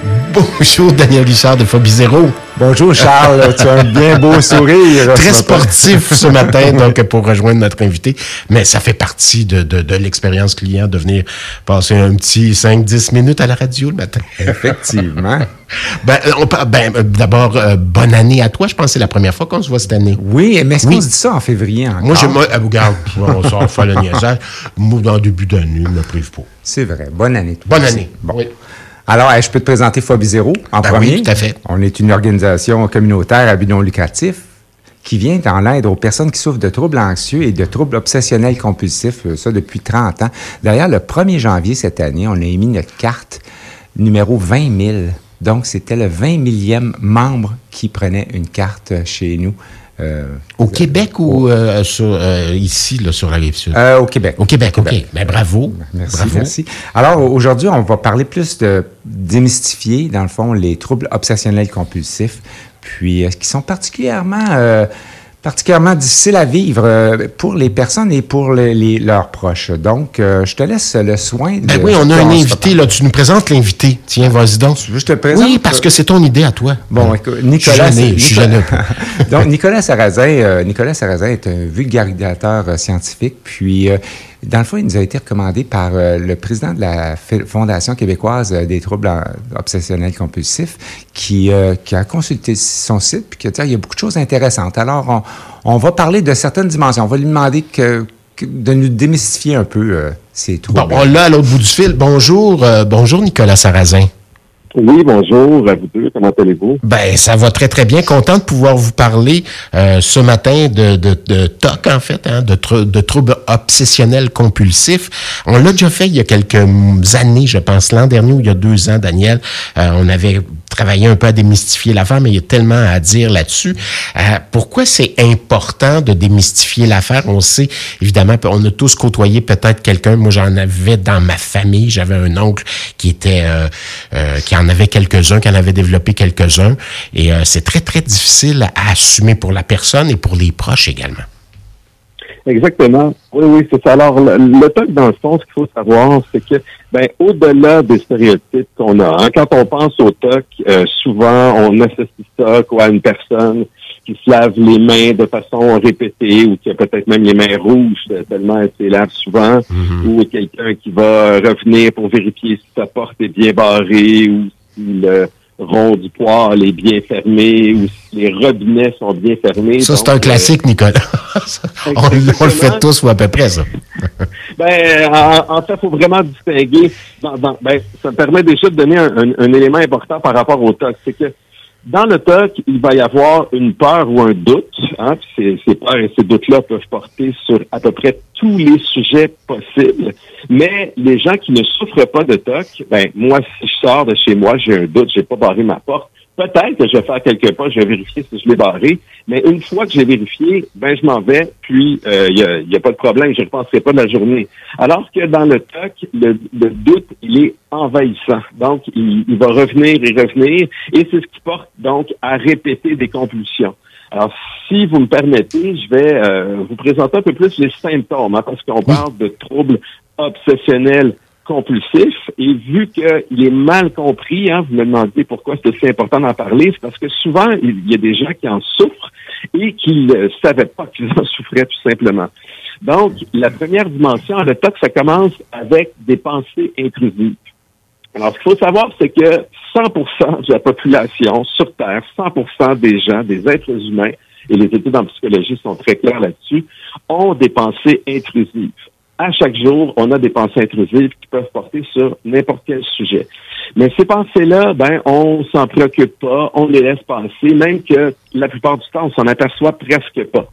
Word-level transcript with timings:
Bonjour 0.32 0.92
Daniel 0.92 1.24
Richard 1.24 1.56
de 1.56 1.64
Phobie 1.64 1.90
Zéro. 1.90 2.30
Bonjour 2.58 2.94
Charles, 2.94 3.54
tu 3.56 3.66
as 3.66 3.72
un 3.72 3.84
bien 3.84 4.18
beau 4.18 4.40
sourire. 4.40 5.14
Très 5.14 5.32
sportif 5.32 6.12
ce 6.12 6.26
matin, 6.26 6.72
donc 6.78 7.02
pour 7.04 7.26
rejoindre 7.26 7.60
notre 7.60 7.82
invité. 7.82 8.16
Mais 8.48 8.64
ça 8.64 8.80
fait 8.80 8.92
partie 8.92 9.44
de, 9.44 9.62
de, 9.62 9.80
de 9.82 9.94
l'expérience 9.96 10.54
client 10.54 10.86
de 10.86 10.98
venir 10.98 11.24
passer 11.64 11.96
un 11.96 12.14
petit 12.14 12.52
5-10 12.52 13.14
minutes 13.14 13.40
à 13.40 13.46
la 13.46 13.54
radio 13.54 13.90
le 13.90 13.96
matin. 13.96 14.20
Effectivement. 14.38 15.38
ben, 16.04 16.18
ben 16.66 16.92
d'abord, 17.02 17.56
euh, 17.56 17.76
bonne 17.76 18.14
année 18.14 18.42
à 18.42 18.48
toi. 18.48 18.66
Je 18.66 18.74
pense 18.74 18.86
que 18.86 18.92
c'est 18.92 18.98
la 18.98 19.08
première 19.08 19.34
fois 19.34 19.46
qu'on 19.46 19.62
se 19.62 19.68
voit 19.68 19.78
cette 19.78 19.92
année. 19.92 20.16
Oui, 20.20 20.62
mais 20.64 20.76
est-ce 20.76 20.86
qu'on 20.86 21.00
se 21.00 21.06
dit 21.06 21.12
ça 21.12 21.34
en 21.34 21.40
février 21.40 21.88
encore? 21.88 22.02
Moi, 22.02 22.16
je, 22.20 22.26
moi, 22.26 22.46
ah, 22.50 22.58
regarde, 22.58 22.94
on 23.18 23.42
sort 23.42 23.70
faire 23.70 23.86
le 23.86 23.94
niaisage. 23.94 24.38
Moi, 24.76 25.00
dans 25.00 25.14
le 25.14 25.20
début 25.20 25.46
d'année, 25.46 25.80
ne 25.80 25.88
me 25.88 26.02
prive 26.02 26.30
pas. 26.30 26.42
C'est 26.62 26.84
vrai. 26.84 27.08
Bonne 27.12 27.36
année. 27.36 27.58
Bonne 27.66 27.84
année. 27.84 28.10
Bon. 28.22 28.34
Oui. 28.36 28.48
Alors, 29.12 29.32
je 29.42 29.50
peux 29.50 29.58
te 29.58 29.64
présenter 29.64 30.00
Phobie 30.00 30.24
Zéro 30.24 30.52
en 30.70 30.82
ben 30.82 30.90
premier. 30.90 31.14
Oui, 31.14 31.22
tout 31.24 31.30
à 31.32 31.34
fait. 31.34 31.56
On 31.68 31.82
est 31.82 31.98
une 31.98 32.12
organisation 32.12 32.86
communautaire 32.86 33.48
à 33.48 33.56
but 33.56 33.68
non 33.68 33.80
lucratif 33.80 34.42
qui 35.02 35.18
vient 35.18 35.40
en 35.46 35.66
aide 35.66 35.84
aux 35.86 35.96
personnes 35.96 36.30
qui 36.30 36.38
souffrent 36.38 36.60
de 36.60 36.68
troubles 36.68 36.96
anxieux 36.96 37.42
et 37.42 37.50
de 37.50 37.64
troubles 37.64 37.96
obsessionnels 37.96 38.56
compulsifs, 38.56 39.34
ça 39.34 39.50
depuis 39.50 39.80
30 39.80 40.22
ans. 40.22 40.30
D'ailleurs, 40.62 40.86
le 40.86 40.98
1er 40.98 41.38
janvier 41.38 41.74
cette 41.74 41.98
année, 41.98 42.28
on 42.28 42.34
a 42.34 42.44
émis 42.44 42.68
notre 42.68 42.96
carte 42.98 43.40
numéro 43.96 44.38
20 44.38 44.78
000. 44.80 44.98
Donc, 45.40 45.66
c'était 45.66 45.96
le 45.96 46.06
20 46.06 46.38
millième 46.38 46.94
membre 47.00 47.56
qui 47.72 47.88
prenait 47.88 48.28
une 48.32 48.46
carte 48.46 48.92
chez 49.06 49.36
nous. 49.38 49.54
Euh, 50.00 50.24
au 50.58 50.66
Québec 50.66 51.18
ou 51.18 51.48
euh, 51.48 51.84
sur, 51.84 52.06
euh, 52.06 52.54
ici, 52.54 52.98
là, 52.98 53.12
sur 53.12 53.30
la 53.30 53.36
rive 53.36 53.54
sud? 53.54 53.74
au 54.00 54.06
Québec. 54.06 54.36
Au 54.38 54.44
Québec, 54.44 54.78
OK. 54.78 54.92
Ben, 55.12 55.26
bravo. 55.26 55.74
Merci, 55.92 56.16
bravo. 56.16 56.30
merci. 56.34 56.64
Alors, 56.94 57.20
aujourd'hui, 57.32 57.68
on 57.68 57.82
va 57.82 57.96
parler 57.96 58.24
plus 58.24 58.58
de 58.58 58.84
démystifier, 59.04 60.08
dans 60.08 60.22
le 60.22 60.28
fond, 60.28 60.52
les 60.52 60.76
troubles 60.76 61.08
obsessionnels 61.10 61.68
compulsifs, 61.68 62.40
puis 62.80 63.26
qui 63.38 63.46
sont 63.46 63.62
particulièrement 63.62 64.86
particulièrement 65.42 65.94
difficile 65.94 66.36
à 66.36 66.44
vivre 66.44 66.82
euh, 66.84 67.28
pour 67.36 67.54
les 67.54 67.70
personnes 67.70 68.12
et 68.12 68.22
pour 68.22 68.52
les, 68.52 68.74
les, 68.74 68.98
leurs 68.98 69.30
proches. 69.30 69.70
Donc, 69.70 70.20
euh, 70.20 70.44
je 70.44 70.54
te 70.54 70.62
laisse 70.62 70.94
le 70.96 71.16
soin 71.16 71.58
de... 71.58 71.66
Ben 71.66 71.80
oui, 71.82 71.92
on 71.96 72.10
a 72.10 72.16
un 72.16 72.30
invité, 72.30 72.74
là. 72.74 72.86
Tu 72.86 73.02
nous 73.04 73.10
présentes 73.10 73.48
l'invité. 73.50 73.98
Tiens, 74.06 74.28
vas-y 74.28 74.58
donc. 74.58 74.76
Tu 74.76 74.92
veux 74.92 74.98
je 74.98 75.06
te 75.06 75.12
présente? 75.14 75.44
Oui, 75.44 75.58
parce 75.58 75.80
que 75.80 75.88
c'est 75.88 76.04
ton 76.04 76.22
idée 76.22 76.44
à 76.44 76.52
toi. 76.52 76.76
Bon, 76.90 77.14
écoute, 77.14 77.42
Nicolas... 77.42 77.90
Je 77.90 77.92
suis 77.92 78.02
gêné, 78.02 78.18
je 78.18 78.24
suis 78.24 78.34
gêné. 78.34 78.60
donc, 79.30 79.46
Nicolas 79.46 79.82
Sarrazin, 79.82 80.22
euh, 80.22 80.62
Nicolas 80.62 80.94
Sarrazin 80.94 81.28
est 81.28 81.46
un 81.46 81.66
vulgarisateur 81.66 82.78
scientifique, 82.78 83.36
puis... 83.42 83.88
Dans 84.42 84.58
le 84.58 84.64
fond, 84.64 84.78
il 84.78 84.84
nous 84.84 84.96
a 84.96 85.00
été 85.00 85.18
recommandé 85.18 85.64
par 85.64 85.90
euh, 85.92 86.18
le 86.18 86.34
président 86.34 86.72
de 86.72 86.80
la 86.80 87.14
Fondation 87.16 87.94
québécoise 87.94 88.52
des 88.52 88.80
troubles 88.80 89.10
obsessionnels 89.54 90.14
compulsifs 90.14 91.04
qui, 91.12 91.52
euh, 91.52 91.74
qui 91.74 91.94
a 91.94 92.04
consulté 92.04 92.54
son 92.54 93.00
site 93.00 93.26
puis 93.28 93.38
qui 93.38 93.46
a 93.48 93.50
dit 93.50 93.60
il 93.64 93.70
y 93.72 93.74
a 93.74 93.78
beaucoup 93.78 93.94
de 93.94 94.00
choses 94.00 94.16
intéressantes. 94.16 94.78
Alors, 94.78 95.24
on, 95.64 95.74
on 95.74 95.76
va 95.76 95.92
parler 95.92 96.22
de 96.22 96.32
certaines 96.32 96.68
dimensions. 96.68 97.04
On 97.04 97.08
va 97.08 97.18
lui 97.18 97.26
demander 97.26 97.62
que, 97.62 98.06
que 98.34 98.46
de 98.46 98.72
nous 98.72 98.88
démystifier 98.88 99.56
un 99.56 99.64
peu 99.64 99.92
euh, 99.92 100.10
ces 100.32 100.58
troubles. 100.58 100.86
Bon, 100.88 101.04
là, 101.04 101.24
à 101.24 101.28
l'autre 101.28 101.48
bout 101.48 101.58
du 101.58 101.64
fil, 101.64 101.92
bonjour, 101.92 102.64
bonjour 102.86 103.20
Nicolas 103.20 103.56
Sarrazin. 103.56 104.06
Oui, 104.76 105.02
bonjour 105.04 105.68
à 105.68 105.74
vous 105.74 105.88
deux. 105.92 106.10
Comment 106.10 106.30
allez-vous? 106.38 106.78
Ben, 106.84 107.16
ça 107.16 107.34
va 107.34 107.50
très, 107.50 107.66
très 107.66 107.84
bien. 107.84 108.02
Content 108.02 108.38
de 108.38 108.42
pouvoir 108.42 108.76
vous 108.76 108.92
parler 108.92 109.42
euh, 109.74 110.00
ce 110.00 110.20
matin 110.20 110.68
de, 110.68 110.94
de, 110.94 111.16
de 111.26 111.46
TOC, 111.48 111.86
en 111.88 111.98
fait, 111.98 112.24
hein, 112.26 112.42
de, 112.42 112.54
tr 112.54 112.86
de 112.86 113.00
troubles 113.00 113.34
obsessionnels 113.52 114.30
compulsifs. 114.30 115.10
On 115.46 115.58
l'a 115.58 115.72
déjà 115.72 115.90
fait 115.90 116.06
il 116.06 116.14
y 116.14 116.20
a 116.20 116.24
quelques 116.24 116.66
années, 117.14 117.46
je 117.46 117.58
pense, 117.58 117.92
l'an 117.92 118.06
dernier 118.06 118.32
ou 118.32 118.40
il 118.40 118.46
y 118.46 118.50
a 118.50 118.54
deux 118.54 118.88
ans, 118.88 118.98
Daniel. 118.98 119.40
Euh, 119.78 119.90
on 119.94 120.08
avait 120.08 120.40
travaillé 120.68 121.06
un 121.06 121.16
peu 121.16 121.26
à 121.26 121.32
démystifier 121.32 121.92
l'affaire, 121.92 122.20
mais 122.20 122.30
il 122.30 122.34
y 122.34 122.38
a 122.38 122.42
tellement 122.42 122.74
à 122.74 123.00
dire 123.00 123.30
là-dessus. 123.30 123.76
Euh, 124.16 124.20
pourquoi 124.50 124.86
c'est 124.86 125.14
important 125.18 126.00
de 126.00 126.12
démystifier 126.12 126.86
l'affaire? 126.86 127.24
On 127.26 127.40
sait, 127.40 127.68
évidemment, 128.00 128.36
on 128.44 128.64
a 128.64 128.70
tous 128.70 128.94
côtoyé 128.94 129.40
peut-être 129.40 129.82
quelqu'un. 129.82 130.16
Moi, 130.16 130.30
j'en 130.30 130.56
avais 130.56 130.96
dans 130.96 131.20
ma 131.20 131.36
famille. 131.36 131.90
J'avais 131.90 132.14
un 132.14 132.36
oncle 132.36 132.64
qui 132.96 133.10
était... 133.10 133.44
qui 134.44 134.56
en 134.56 134.68
avait 134.68 134.88
quelques-uns, 134.88 135.40
qui 135.40 135.48
en 135.48 135.54
avait 135.54 135.72
développé 135.72 136.14
quelques-uns. 136.14 136.76
Et 137.14 137.32
euh, 137.32 137.44
c'est 137.44 137.62
très, 137.62 137.80
très 137.80 138.00
difficile 138.00 138.70
à 138.74 138.90
assumer 138.90 139.34
pour 139.34 139.52
la 139.52 139.62
personne 139.62 140.10
et 140.10 140.16
pour 140.16 140.36
les 140.36 140.52
proches 140.52 140.88
également. 140.88 141.24
Exactement. 142.46 143.14
Oui, 143.32 143.44
oui, 143.46 143.68
c'est 143.70 143.82
ça. 143.82 143.92
Alors, 143.92 144.20
le, 144.20 144.36
le 144.36 144.68
TOC, 144.68 144.90
dans 144.90 145.08
le 145.08 145.14
fond, 145.20 145.38
ce 145.38 145.44
qu'il 145.44 145.52
faut 145.54 145.68
savoir, 145.74 146.22
c'est 146.32 146.44
que, 146.44 146.62
ben, 146.92 147.06
au-delà 147.18 147.82
des 147.82 147.98
stéréotypes 147.98 148.68
qu'on 148.76 148.98
a, 149.00 149.24
hein, 149.24 149.28
quand 149.34 149.46
on 149.52 149.64
pense 149.66 149.98
au 150.00 150.10
TOC, 150.10 150.44
euh, 150.68 150.84
souvent, 151.02 151.54
on 151.56 151.80
associe 151.80 152.08
ça 152.38 152.62
quoi, 152.62 152.84
à 152.84 152.88
une 152.88 153.00
personne 153.00 153.66
qui 154.04 154.18
se 154.24 154.30
lave 154.30 154.54
les 154.56 154.78
mains 154.78 155.12
de 155.12 155.26
façon 155.26 155.78
répétée 155.78 156.46
ou 156.46 156.56
qui 156.56 156.70
a 156.70 156.74
peut-être 156.74 157.06
même 157.06 157.22
les 157.22 157.34
mains 157.34 157.58
rouges 157.58 158.06
tellement 158.28 158.58
elle 158.58 158.72
se 158.78 158.84
lave 158.84 159.10
souvent 159.10 159.60
Mm-hmm. 159.60 160.06
ou 160.06 160.24
quelqu'un 160.24 160.74
qui 160.74 160.90
va 160.90 161.36
revenir 161.38 161.92
pour 161.92 162.08
vérifier 162.08 162.56
si 162.56 162.66
sa 162.74 162.86
porte 162.86 163.14
est 163.20 163.28
bien 163.28 163.52
barrée 163.52 164.28
ou 164.28 164.44
si 164.74 165.00
le 165.02 165.28
rond 165.60 165.96
du 165.96 166.08
poêle 166.10 166.64
est 166.64 166.72
bien 166.72 167.00
fermé 167.06 167.74
ou 167.74 167.86
si 167.86 168.16
les 168.16 168.32
robinets 168.32 168.94
sont 168.98 169.12
bien 169.12 169.36
fermés. 169.36 169.80
Ça, 169.80 169.96
c'est 169.96 170.08
un 170.08 170.18
classique, 170.18 170.64
Nicolas. 170.64 170.92
on, 171.86 171.92
on, 172.00 172.44
le 172.44 172.50
fait 172.50 172.78
tous 172.80 173.02
ou 173.02 173.08
à 173.08 173.14
peu 173.14 173.28
près, 173.28 173.48
ça. 173.48 173.64
ben, 174.58 175.12
en, 175.12 175.56
en 175.58 175.62
fait, 175.62 175.74
il 175.74 175.80
faut 175.80 175.90
vraiment 175.90 176.22
distinguer. 176.22 176.90
Dans, 177.22 177.36
dans, 177.36 177.58
ben, 177.60 177.80
ça 178.02 178.10
me 178.10 178.16
permet 178.16 178.42
déjà 178.42 178.68
de 178.70 178.74
donner 178.74 178.98
un, 178.98 179.16
un, 179.16 179.32
un 179.38 179.52
élément 179.52 179.78
important 179.78 180.20
par 180.20 180.34
rapport 180.34 180.62
au 180.62 180.72
TOC. 180.72 180.96
C'est 181.04 181.12
que 181.12 181.32
dans 181.84 182.04
le 182.04 182.18
TOC, 182.18 182.62
il 182.66 182.80
va 182.80 182.94
y 182.94 183.00
avoir 183.00 183.48
une 183.52 183.74
peur 183.74 184.10
ou 184.10 184.20
un 184.20 184.32
doute. 184.32 184.66
Hein, 184.98 185.16
ces, 185.34 185.58
ces 185.66 185.74
peurs 185.74 185.96
et 185.96 186.12
ces 186.16 186.24
doutes-là 186.24 186.60
peuvent 186.62 186.86
porter 186.90 187.34
sur 187.46 187.60
à 187.72 187.80
peu 187.80 187.90
près 187.90 188.18
tous 188.34 188.58
les 188.58 188.78
sujets 188.78 189.32
possibles. 189.46 190.12
Mais 190.48 190.92
les 190.96 191.18
gens 191.18 191.36
qui 191.36 191.52
ne 191.52 191.62
souffrent 191.62 192.06
pas 192.06 192.24
de 192.24 192.36
TOC, 192.36 192.86
ben 192.90 193.10
moi, 193.14 193.38
si 193.58 193.66
je 193.66 193.86
sors 193.86 194.04
de 194.04 194.14
chez 194.14 194.34
moi, 194.34 194.56
j'ai 194.58 194.78
un 194.80 194.84
doute, 194.84 195.10
j'ai 195.14 195.22
pas 195.22 195.36
barré 195.36 195.62
ma 195.62 195.80
porte. 195.80 196.10
Peut-être 196.36 196.78
que 196.78 196.88
je 196.88 196.96
vais 196.96 197.02
faire 197.02 197.22
quelques 197.22 197.52
pas, 197.54 197.68
je 197.68 197.80
vais 197.80 197.86
vérifier 197.86 198.22
si 198.22 198.38
je 198.38 198.48
l'ai 198.48 198.56
barré, 198.56 198.98
mais 199.28 199.42
une 199.44 199.60
fois 199.60 199.84
que 199.84 199.92
j'ai 199.92 200.04
vérifié, 200.04 200.64
ben 200.74 200.96
je 200.96 201.04
m'en 201.04 201.20
vais, 201.20 201.52
puis 201.60 202.00
il 202.02 202.08
euh, 202.08 202.28
n'y 202.28 202.42
a, 202.42 202.60
y 202.60 202.76
a, 202.76 202.80
pas 202.80 202.92
de 202.92 202.96
problème, 202.96 203.34
je 203.34 203.40
ne 203.40 203.44
repenserai 203.46 203.80
pas 203.80 203.92
de 203.92 203.98
la 203.98 204.06
journée. 204.06 204.48
Alors 204.78 205.10
que 205.14 205.26
dans 205.26 205.44
le 205.44 205.60
TOC, 205.60 206.08
le, 206.14 206.38
le 206.58 206.70
doute, 206.70 207.08
il 207.20 207.44
est 207.44 207.54
envahissant. 207.70 208.40
Donc, 208.54 208.84
il, 208.94 209.24
il 209.28 209.36
va 209.36 209.48
revenir 209.48 209.96
et 210.02 210.20
revenir, 210.22 210.68
et 210.94 211.08
c'est 211.10 211.20
ce 211.20 211.26
qui 211.26 211.40
porte 211.44 211.68
donc 211.78 212.06
à 212.22 212.36
répéter 212.36 212.96
des 212.96 213.08
compulsions. 213.08 213.74
Alors, 214.10 214.32
si 214.66 214.86
vous 214.86 215.00
me 215.00 215.06
permettez, 215.06 215.76
je 215.76 215.88
vais 215.90 216.14
euh, 216.14 216.64
vous 216.68 216.76
présenter 216.76 217.18
un 217.18 217.22
peu 217.22 217.32
plus 217.32 217.58
les 217.58 217.70
symptômes, 217.70 218.34
hein, 218.34 218.42
parce 218.42 218.62
qu'on 218.62 218.82
parle 218.82 219.16
de 219.18 219.28
troubles 219.28 219.78
obsessionnels 220.18 221.14
compulsif 221.50 222.14
et 222.38 222.54
vu 222.54 222.86
qu'il 222.86 223.44
est 223.44 223.50
mal 223.50 223.92
compris, 223.92 224.52
hein, 224.52 224.64
vous 224.68 224.76
me 224.76 224.84
demandez 224.84 225.24
pourquoi 225.24 225.56
c'est 225.56 225.68
aussi 225.68 225.88
important 225.88 226.20
d'en 226.20 226.32
parler, 226.32 226.70
c'est 226.72 226.80
parce 226.80 226.96
que 226.96 227.08
souvent, 227.08 227.50
il 227.60 227.90
y 227.90 227.94
a 227.94 227.98
des 227.98 228.14
gens 228.14 228.32
qui 228.40 228.48
en 228.48 228.60
souffrent 228.60 229.10
et 229.52 229.72
qui 229.72 230.06
ne 230.06 230.28
savaient 230.42 230.66
pas 230.66 230.86
qu'ils 230.86 231.10
en 231.10 231.24
souffraient 231.36 231.66
tout 231.66 231.90
simplement. 231.90 232.28
Donc, 232.82 233.14
la 233.34 233.50
première 233.50 233.90
dimension, 233.90 234.36
le 234.38 234.54
TOC, 234.54 234.74
ça 234.80 234.88
commence 234.90 235.32
avec 235.50 235.90
des 235.98 236.16
pensées 236.16 236.72
intrusives. 236.78 237.34
Alors, 238.14 238.32
ce 238.32 238.38
qu'il 238.38 238.52
faut 238.52 238.64
savoir, 238.64 238.90
c'est 239.00 239.08
que 239.08 239.46
100% 239.74 240.46
de 240.46 240.52
la 240.52 240.60
population 240.60 241.44
sur 241.44 241.74
Terre, 241.74 242.02
100% 242.16 242.78
des 242.78 243.00
gens, 243.00 243.24
des 243.24 243.46
êtres 243.48 243.70
humains, 243.70 244.12
et 244.48 244.56
les 244.56 244.66
études 244.66 244.96
en 244.96 245.04
psychologie 245.04 245.58
sont 245.62 245.74
très 245.74 245.96
claires 245.96 246.20
là-dessus, 246.20 246.64
ont 247.08 247.34
des 247.34 247.48
pensées 247.48 248.02
intrusives 248.08 248.70
à 249.20 249.32
chaque 249.32 249.54
jour, 249.56 249.92
on 249.96 250.10
a 250.12 250.18
des 250.18 250.30
pensées 250.30 250.60
intrusives 250.62 251.10
qui 251.10 251.26
peuvent 251.30 251.50
porter 251.52 251.82
sur 251.92 252.16
n'importe 252.24 252.62
quel 252.66 252.82
sujet. 252.96 253.26
Mais 253.76 253.92
ces 253.98 254.04
pensées-là, 254.04 254.72
ben, 254.74 255.00
on 255.04 255.44
s'en 255.52 255.66
préoccupe 255.66 256.18
pas, 256.18 256.50
on 256.54 256.66
les 256.66 256.80
laisse 256.80 257.02
passer, 257.06 257.54
même 257.54 257.82
que 257.82 258.14
la 258.32 258.48
plupart 258.48 258.78
du 258.78 258.84
temps, 258.92 259.06
on 259.06 259.12
s'en 259.12 259.26
aperçoit 259.26 259.72
presque 259.72 260.24
pas. 260.32 260.46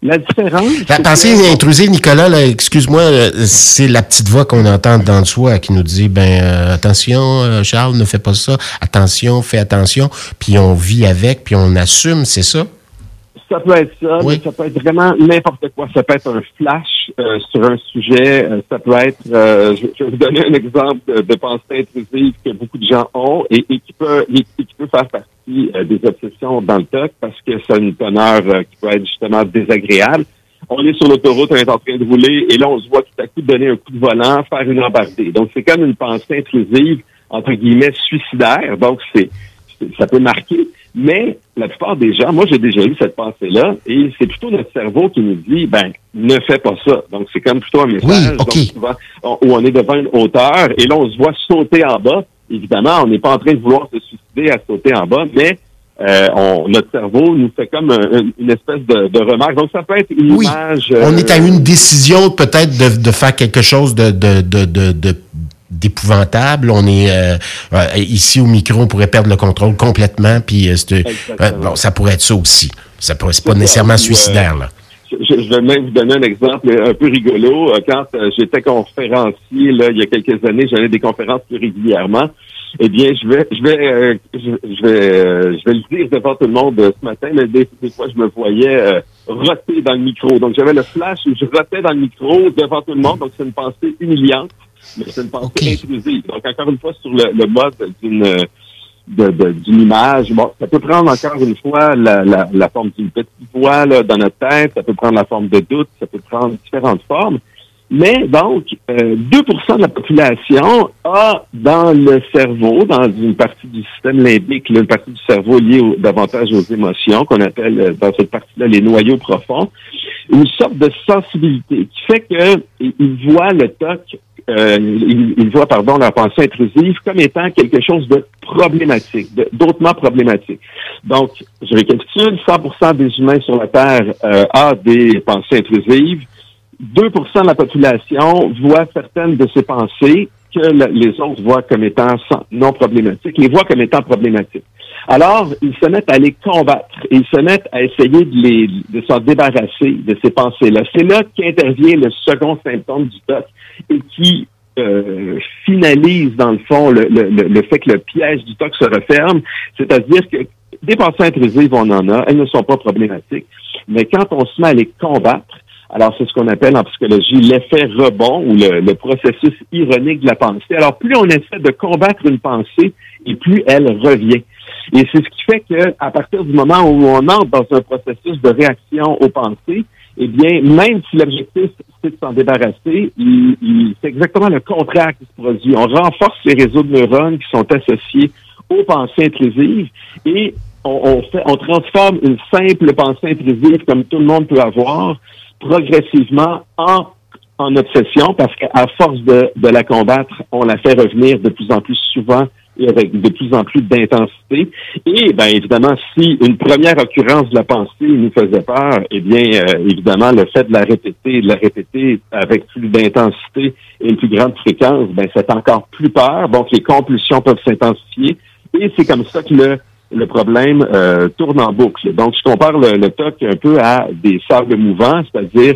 La 0.00 0.16
différence. 0.16 0.88
La 0.88 1.00
pensée 1.00 1.34
que... 1.34 1.52
intrusive, 1.52 1.90
Nicolas, 1.90 2.30
excuse-moi, 2.46 3.02
c'est 3.44 3.88
la 3.88 4.02
petite 4.02 4.28
voix 4.28 4.44
qu'on 4.44 4.64
entend 4.64 4.98
dans 4.98 5.18
le 5.18 5.24
soi 5.24 5.58
qui 5.58 5.72
nous 5.72 5.82
dit 5.82 6.08
ben 6.08 6.40
euh, 6.40 6.74
attention, 6.74 7.20
euh, 7.20 7.64
Charles, 7.64 7.96
ne 7.96 8.04
fais 8.04 8.20
pas 8.20 8.34
ça, 8.34 8.56
attention, 8.80 9.42
fais 9.42 9.58
attention, 9.58 10.08
puis 10.38 10.56
on 10.56 10.74
vit 10.74 11.04
avec, 11.04 11.42
puis 11.42 11.56
on 11.56 11.74
assume, 11.74 12.24
c'est 12.24 12.44
ça? 12.44 12.64
Ça 13.48 13.60
peut 13.60 13.72
être 13.72 13.94
ça, 14.00 14.18
mais 14.26 14.38
ça 14.40 14.52
peut 14.52 14.64
être 14.64 14.82
vraiment 14.82 15.14
n'importe 15.16 15.68
quoi. 15.74 15.88
Ça 15.94 16.02
peut 16.02 16.14
être 16.14 16.28
un 16.28 16.42
flash 16.58 17.10
euh, 17.18 17.38
sur 17.50 17.64
un 17.64 17.78
sujet. 17.78 18.44
Euh, 18.44 18.60
ça 18.68 18.78
peut 18.78 18.92
être, 18.92 19.22
euh, 19.32 19.74
je, 19.74 20.04
vais 20.04 20.10
vous 20.10 20.16
donner 20.18 20.46
un 20.46 20.52
exemple 20.52 21.00
de, 21.06 21.36
pensée 21.36 21.62
intrusive 21.70 22.34
que 22.44 22.50
beaucoup 22.50 22.76
de 22.76 22.86
gens 22.86 23.08
ont 23.14 23.46
et, 23.48 23.62
qui 23.62 23.92
peut 23.98 24.26
qui 24.28 24.66
peut 24.76 24.86
faire 24.86 25.08
partie 25.08 25.70
des 25.86 26.00
obsessions 26.04 26.60
dans 26.60 26.76
le 26.76 26.84
TOC 26.84 27.10
parce 27.20 27.40
que 27.46 27.58
ça 27.66 27.74
a 27.74 27.78
une 27.78 27.94
teneur 27.94 28.42
qui 28.70 28.76
peut 28.82 28.88
être 28.88 29.06
justement 29.06 29.42
désagréable. 29.44 30.26
On 30.68 30.84
est 30.84 30.92
sur 30.94 31.08
l'autoroute, 31.08 31.50
on 31.50 31.56
est 31.56 31.70
en 31.70 31.78
train 31.78 31.96
de 31.96 32.04
rouler 32.04 32.46
et 32.50 32.58
là 32.58 32.68
on 32.68 32.78
se 32.78 32.88
voit 32.90 33.02
tout 33.02 33.22
à 33.22 33.26
coup 33.26 33.40
donner 33.40 33.68
un 33.68 33.76
coup 33.76 33.92
de 33.92 33.98
volant, 33.98 34.44
faire 34.44 34.70
une 34.70 34.82
embardée. 34.82 35.32
Donc 35.32 35.50
c'est 35.54 35.62
comme 35.62 35.84
une 35.84 35.96
pensée 35.96 36.38
intrusive 36.38 37.00
entre 37.30 37.52
guillemets 37.52 37.92
suicidaire. 37.92 38.76
Donc 38.76 39.00
c'est 39.14 39.30
ça 39.98 40.06
peut 40.06 40.18
marquer. 40.18 40.68
Mais 40.94 41.38
la 41.56 41.68
plupart 41.68 41.96
des 41.96 42.14
gens, 42.14 42.32
moi 42.32 42.44
j'ai 42.50 42.58
déjà 42.58 42.82
eu 42.82 42.94
cette 42.98 43.14
pensée-là, 43.14 43.76
et 43.86 44.10
c'est 44.18 44.26
plutôt 44.26 44.50
notre 44.50 44.72
cerveau 44.72 45.08
qui 45.08 45.20
nous 45.20 45.36
dit, 45.36 45.66
ben, 45.66 45.92
ne 46.14 46.38
fais 46.46 46.58
pas 46.58 46.74
ça. 46.84 47.02
Donc 47.12 47.28
c'est 47.32 47.40
comme 47.40 47.60
plutôt 47.60 47.82
un 47.82 47.86
message 47.86 48.34
où 49.22 49.52
on 49.52 49.64
est 49.64 49.70
devant 49.70 49.94
une 49.94 50.08
hauteur, 50.12 50.68
et 50.76 50.86
là 50.86 50.96
on 50.96 51.10
se 51.10 51.16
voit 51.16 51.34
sauter 51.46 51.84
en 51.84 51.98
bas. 51.98 52.24
Évidemment, 52.50 53.02
on 53.02 53.08
n'est 53.08 53.18
pas 53.18 53.34
en 53.34 53.38
train 53.38 53.52
de 53.52 53.60
vouloir 53.60 53.88
se 53.92 53.98
suicider 54.00 54.50
à 54.50 54.58
sauter 54.66 54.94
en 54.94 55.06
bas, 55.06 55.24
mais 55.34 55.58
euh, 56.00 56.28
on, 56.34 56.68
notre 56.68 56.90
cerveau 56.92 57.36
nous 57.36 57.50
fait 57.54 57.66
comme 57.66 57.90
une 58.38 58.50
espèce 58.50 58.80
de, 58.86 59.30
remarque. 59.30 59.56
Donc, 59.56 59.68
ça 59.72 59.82
peut 59.82 59.98
être 59.98 60.10
une 60.10 60.40
image. 60.40 60.94
on 60.94 61.16
est 61.16 61.30
à 61.30 61.34
euh, 61.34 61.46
une 61.46 61.62
décision 61.62 62.30
peut-être 62.30 62.70
de, 62.78 63.02
de, 63.02 63.10
faire 63.10 63.34
quelque 63.34 63.62
chose 63.62 63.94
de, 63.94 64.10
de, 64.10 64.40
de, 64.40 64.64
de 64.64 65.16
d'épouvantable. 65.70 66.70
On 66.70 66.86
est 66.86 67.10
euh, 67.10 67.36
euh, 67.72 67.86
ici 67.96 68.40
au 68.40 68.46
micro, 68.46 68.80
on 68.80 68.86
pourrait 68.86 69.06
perdre 69.06 69.28
le 69.28 69.36
contrôle 69.36 69.76
complètement. 69.76 70.40
Puis 70.40 70.68
euh, 70.68 70.74
bon, 71.60 71.76
ça 71.76 71.90
pourrait 71.90 72.14
être 72.14 72.22
ça 72.22 72.34
aussi. 72.34 72.70
Ça 72.98 73.14
pourrait, 73.14 73.32
c'est 73.32 73.44
pas 73.44 73.54
nécessairement 73.54 73.96
suicidaire 73.96 74.56
là. 74.56 74.68
Je, 75.10 75.48
vais 75.48 75.62
même 75.62 75.86
vous 75.86 75.90
donner 75.90 76.16
un 76.16 76.22
exemple 76.22 76.68
un 76.70 76.92
peu 76.92 77.06
rigolo. 77.06 77.72
Quand 77.88 78.04
j'étais 78.38 78.60
conférencier 78.60 79.72
là, 79.72 79.88
il 79.90 79.98
y 79.98 80.02
a 80.02 80.06
quelques 80.06 80.44
années, 80.44 80.66
j'avais 80.70 80.90
des 80.90 81.00
conférences 81.00 81.40
plus 81.48 81.58
régulièrement. 81.58 82.28
Eh 82.78 82.90
bien, 82.90 83.08
je 83.14 83.26
vais, 83.26 83.48
je 83.50 83.62
vais, 83.62 84.20
je, 84.34 84.82
vais, 84.82 85.58
je 85.58 85.64
vais 85.64 85.72
le 85.72 85.96
dire 85.96 86.08
devant 86.12 86.34
tout 86.34 86.46
le 86.46 86.52
monde 86.52 86.74
ce 86.78 87.04
matin. 87.04 87.28
Mais 87.32 87.46
des, 87.46 87.66
fois, 87.88 88.06
je 88.14 88.20
me 88.20 88.26
voyais 88.26 89.02
roter 89.26 89.80
dans 89.80 89.94
le 89.94 90.00
micro. 90.00 90.38
Donc, 90.38 90.54
j'avais 90.54 90.74
le 90.74 90.82
flash 90.82 91.20
où 91.24 91.30
je 91.34 91.46
rotais 91.46 91.80
dans 91.80 91.92
le 91.92 92.00
micro 92.00 92.50
devant 92.50 92.82
tout 92.82 92.92
le 92.92 93.00
monde. 93.00 93.20
Donc, 93.20 93.30
c'est 93.34 93.44
une 93.44 93.52
pensée 93.52 93.96
humiliante 93.98 94.50
mais 94.96 95.04
c'est 95.08 95.22
une 95.22 95.30
pensée 95.30 95.72
intrusive. 95.72 96.26
Donc, 96.26 96.44
encore 96.44 96.70
une 96.70 96.78
fois, 96.78 96.92
sur 97.00 97.10
le, 97.10 97.46
mode 97.46 97.74
d'une 98.02 98.46
d'une 99.08 99.80
image. 99.80 100.32
Bon, 100.32 100.50
ça 100.60 100.66
peut 100.66 100.78
prendre 100.78 101.10
encore 101.10 101.42
une 101.42 101.56
fois 101.56 101.96
la, 101.96 102.24
la, 102.24 102.46
la 102.52 102.68
forme 102.68 102.90
d'une 102.90 103.10
petite 103.10 103.30
voix 103.54 103.86
là, 103.86 104.02
dans 104.02 104.18
notre 104.18 104.36
tête, 104.36 104.72
ça 104.74 104.82
peut 104.82 104.92
prendre 104.92 105.14
la 105.14 105.24
forme 105.24 105.48
de 105.48 105.60
doute, 105.60 105.88
ça 105.98 106.06
peut 106.06 106.20
prendre 106.20 106.54
différentes 106.62 107.00
formes. 107.08 107.38
Mais 107.90 108.26
donc, 108.28 108.64
euh, 108.90 109.16
2% 109.16 109.76
de 109.76 109.80
la 109.80 109.88
population 109.88 110.90
a 111.04 111.46
dans 111.54 111.92
le 111.94 112.20
cerveau, 112.34 112.84
dans 112.84 113.04
une 113.04 113.34
partie 113.34 113.66
du 113.66 113.82
système 113.94 114.22
limbique, 114.22 114.68
une 114.68 114.86
partie 114.86 115.10
du 115.10 115.20
cerveau 115.26 115.58
liée 115.58 115.96
davantage 115.98 116.52
aux 116.52 116.60
émotions, 116.60 117.24
qu'on 117.24 117.40
appelle 117.40 117.80
euh, 117.80 117.92
dans 117.94 118.12
cette 118.12 118.30
partie-là 118.30 118.66
les 118.66 118.82
noyaux 118.82 119.16
profonds, 119.16 119.70
une 120.30 120.46
sorte 120.46 120.76
de 120.76 120.90
sensibilité 121.06 121.86
qui 121.86 122.00
fait 122.06 122.26
qu'ils 122.28 123.32
voient 123.32 123.54
le 123.54 123.68
TOC 123.68 124.20
euh, 124.48 124.78
ils, 124.80 125.50
voient 125.50 125.66
pardon 125.66 125.98
leur 125.98 126.12
pensée 126.12 126.44
intrusive 126.44 126.96
comme 127.04 127.20
étant 127.20 127.50
quelque 127.50 127.80
chose 127.82 128.08
de 128.08 128.24
problématique, 128.40 129.28
d'autrement 129.52 129.92
problématique. 129.92 130.60
Donc, 131.04 131.32
je 131.60 131.74
récapitule, 131.74 132.38
100% 132.46 132.96
des 132.96 133.18
humains 133.18 133.40
sur 133.40 133.56
la 133.56 133.66
Terre 133.66 134.14
euh, 134.24 134.44
a 134.52 134.74
des 134.74 135.20
pensées 135.20 135.58
intrusives. 135.58 136.22
2% 136.94 137.42
de 137.42 137.46
la 137.46 137.54
population 137.54 138.52
voit 138.62 138.86
certaines 138.94 139.36
de 139.36 139.46
ces 139.52 139.62
pensées 139.62 140.28
que 140.54 140.88
les 140.92 141.20
autres 141.20 141.42
voient 141.42 141.62
comme 141.62 141.84
étant 141.84 142.16
non 142.50 142.72
problématiques, 142.72 143.38
les 143.38 143.48
voient 143.48 143.64
comme 143.64 143.80
étant 143.80 144.02
problématiques. 144.02 144.64
Alors, 145.06 145.48
ils 145.62 145.74
se 145.82 145.88
mettent 145.88 146.12
à 146.12 146.18
les 146.18 146.32
combattre. 146.32 146.88
Ils 147.10 147.24
se 147.32 147.40
mettent 147.40 147.68
à 147.72 147.82
essayer 147.82 148.08
de, 148.08 148.30
les, 148.30 148.66
de 148.90 149.06
s'en 149.06 149.18
débarrasser 149.20 149.92
de 149.92 150.16
ces 150.22 150.30
pensées-là. 150.30 150.82
C'est 150.94 151.04
là 151.04 151.22
qu'intervient 151.36 151.96
le 151.96 152.10
second 152.10 152.58
symptôme 152.64 153.06
du 153.06 153.18
TOC 153.26 153.44
et 153.90 154.00
qui 154.14 154.48
euh, 154.78 155.38
finalise, 155.64 156.36
dans 156.36 156.52
le 156.52 156.58
fond, 156.68 156.90
le, 156.90 157.06
le, 157.08 157.24
le, 157.30 157.62
fait 157.62 157.78
que 157.78 157.92
le 157.92 157.98
piège 157.98 158.44
du 158.44 158.54
TOC 158.56 158.74
se 158.74 158.84
referme. 158.84 159.40
C'est-à-dire 159.78 160.28
que 160.30 160.38
des 160.82 160.96
pensées 160.96 161.24
intrusives, 161.24 161.72
on 161.72 161.90
en 161.90 162.08
a. 162.10 162.24
Elles 162.26 162.36
ne 162.36 162.46
sont 162.46 162.62
pas 162.62 162.76
problématiques. 162.76 163.46
Mais 163.88 164.04
quand 164.04 164.26
on 164.30 164.44
se 164.44 164.60
met 164.60 164.68
à 164.68 164.74
les 164.74 164.90
combattre, 165.00 165.58
alors, 165.90 166.14
c'est 166.18 166.28
ce 166.28 166.32
qu'on 166.34 166.48
appelle 166.48 166.76
en 166.76 166.84
psychologie 166.84 167.36
l'effet 167.36 167.86
rebond 167.86 168.42
ou 168.44 168.54
le, 168.54 168.80
le, 168.80 168.94
processus 168.94 169.54
ironique 169.72 170.20
de 170.20 170.26
la 170.26 170.34
pensée. 170.34 170.74
Alors, 170.76 170.98
plus 170.98 171.16
on 171.16 171.24
essaie 171.24 171.58
de 171.58 171.70
combattre 171.70 172.26
une 172.26 172.38
pensée, 172.38 172.92
et 173.24 173.34
plus 173.36 173.62
elle 173.66 173.86
revient. 173.98 174.42
Et 174.92 175.06
c'est 175.12 175.24
ce 175.24 175.30
qui 175.30 175.42
fait 175.50 175.60
que, 175.60 175.94
à 175.98 176.10
partir 176.10 176.44
du 176.44 176.52
moment 176.52 176.82
où 176.82 177.04
on 177.04 177.26
entre 177.28 177.46
dans 177.46 177.66
un 177.70 177.80
processus 177.80 178.40
de 178.42 178.50
réaction 178.50 179.16
aux 179.20 179.28
pensées, 179.28 179.84
eh 180.18 180.26
bien, 180.26 180.60
même 180.62 181.00
si 181.10 181.16
l'objectif 181.16 181.70
c'est 182.02 182.10
de 182.10 182.16
s'en 182.20 182.32
débarrasser, 182.32 183.12
il, 183.16 183.94
c'est 184.00 184.08
exactement 184.08 184.48
le 184.48 184.60
contraire 184.60 185.12
qui 185.18 185.24
se 185.24 185.42
produit. 185.42 185.74
On 185.76 185.86
renforce 185.86 186.38
les 186.44 186.54
réseaux 186.54 186.82
de 186.82 186.92
neurones 186.92 187.38
qui 187.38 187.48
sont 187.50 187.66
associés 187.72 188.30
aux 188.68 188.82
pensées 188.84 189.26
intrusives 189.26 189.88
et 190.26 190.54
on, 190.84 191.22
fait, 191.22 191.42
on 191.44 191.56
transforme 191.56 192.18
une 192.22 192.38
simple 192.52 192.92
pensée 192.94 193.30
intrusive 193.30 193.84
comme 193.86 194.04
tout 194.04 194.18
le 194.18 194.24
monde 194.24 194.46
peut 194.46 194.60
avoir 194.60 195.16
progressivement 195.60 196.64
en 196.76 197.08
en 197.58 197.74
obsession 197.74 198.34
parce 198.34 198.54
qu'à 198.54 198.86
force 198.96 199.20
de, 199.22 199.50
de 199.56 199.68
la 199.68 199.82
combattre, 199.82 200.42
on 200.52 200.64
la 200.64 200.78
fait 200.78 200.98
revenir 200.98 201.40
de 201.40 201.50
plus 201.50 201.70
en 201.70 201.80
plus 201.80 201.98
souvent 202.12 202.46
et 202.78 202.88
avec 202.88 203.20
de 203.20 203.28
plus 203.30 203.52
en 203.52 203.64
plus 203.64 203.82
d'intensité. 203.82 204.70
Et 205.04 205.32
bien 205.32 205.46
évidemment, 205.48 205.96
si 206.14 206.38
une 206.40 206.56
première 206.56 206.96
occurrence 206.96 207.50
de 207.50 207.56
la 207.56 207.64
pensée 207.64 207.90
nous 208.00 208.30
faisait 208.30 208.62
peur, 208.62 209.00
eh 209.10 209.20
bien 209.20 209.60
euh, 209.60 209.88
évidemment 209.90 210.30
le 210.30 210.46
fait 210.54 210.68
de 210.68 210.72
la 210.72 210.84
répéter, 210.84 211.40
de 211.40 211.48
la 211.48 211.56
répéter 211.56 212.20
avec 212.30 212.66
plus 212.68 212.88
d'intensité 212.88 213.74
et 214.00 214.08
une 214.08 214.16
plus 214.16 214.28
grande 214.28 214.56
fréquence, 214.58 215.08
ben 215.10 215.26
c'est 215.34 215.50
encore 215.50 215.88
plus 215.88 216.10
peur. 216.10 216.48
Donc 216.48 216.68
les 216.70 216.82
compulsions 216.82 217.40
peuvent 217.40 217.58
s'intensifier 217.66 218.36
et 218.78 218.92
c'est 218.96 219.06
comme 219.06 219.24
ça 219.24 219.42
que 219.42 219.54
le 219.54 219.78
le 220.10 220.26
problème 220.26 220.86
euh, 220.92 221.28
tourne 221.36 221.60
en 221.60 221.72
boucle. 221.72 222.12
Donc, 222.14 222.34
je 222.36 222.42
compare 222.42 222.72
le, 222.72 222.92
le 222.96 223.10
TOC 223.10 223.42
un 223.42 223.56
peu 223.56 223.78
à 223.78 224.08
des 224.12 224.40
sables 224.48 224.76
mouvants, 224.76 225.22
c'est-à-dire 225.30 225.74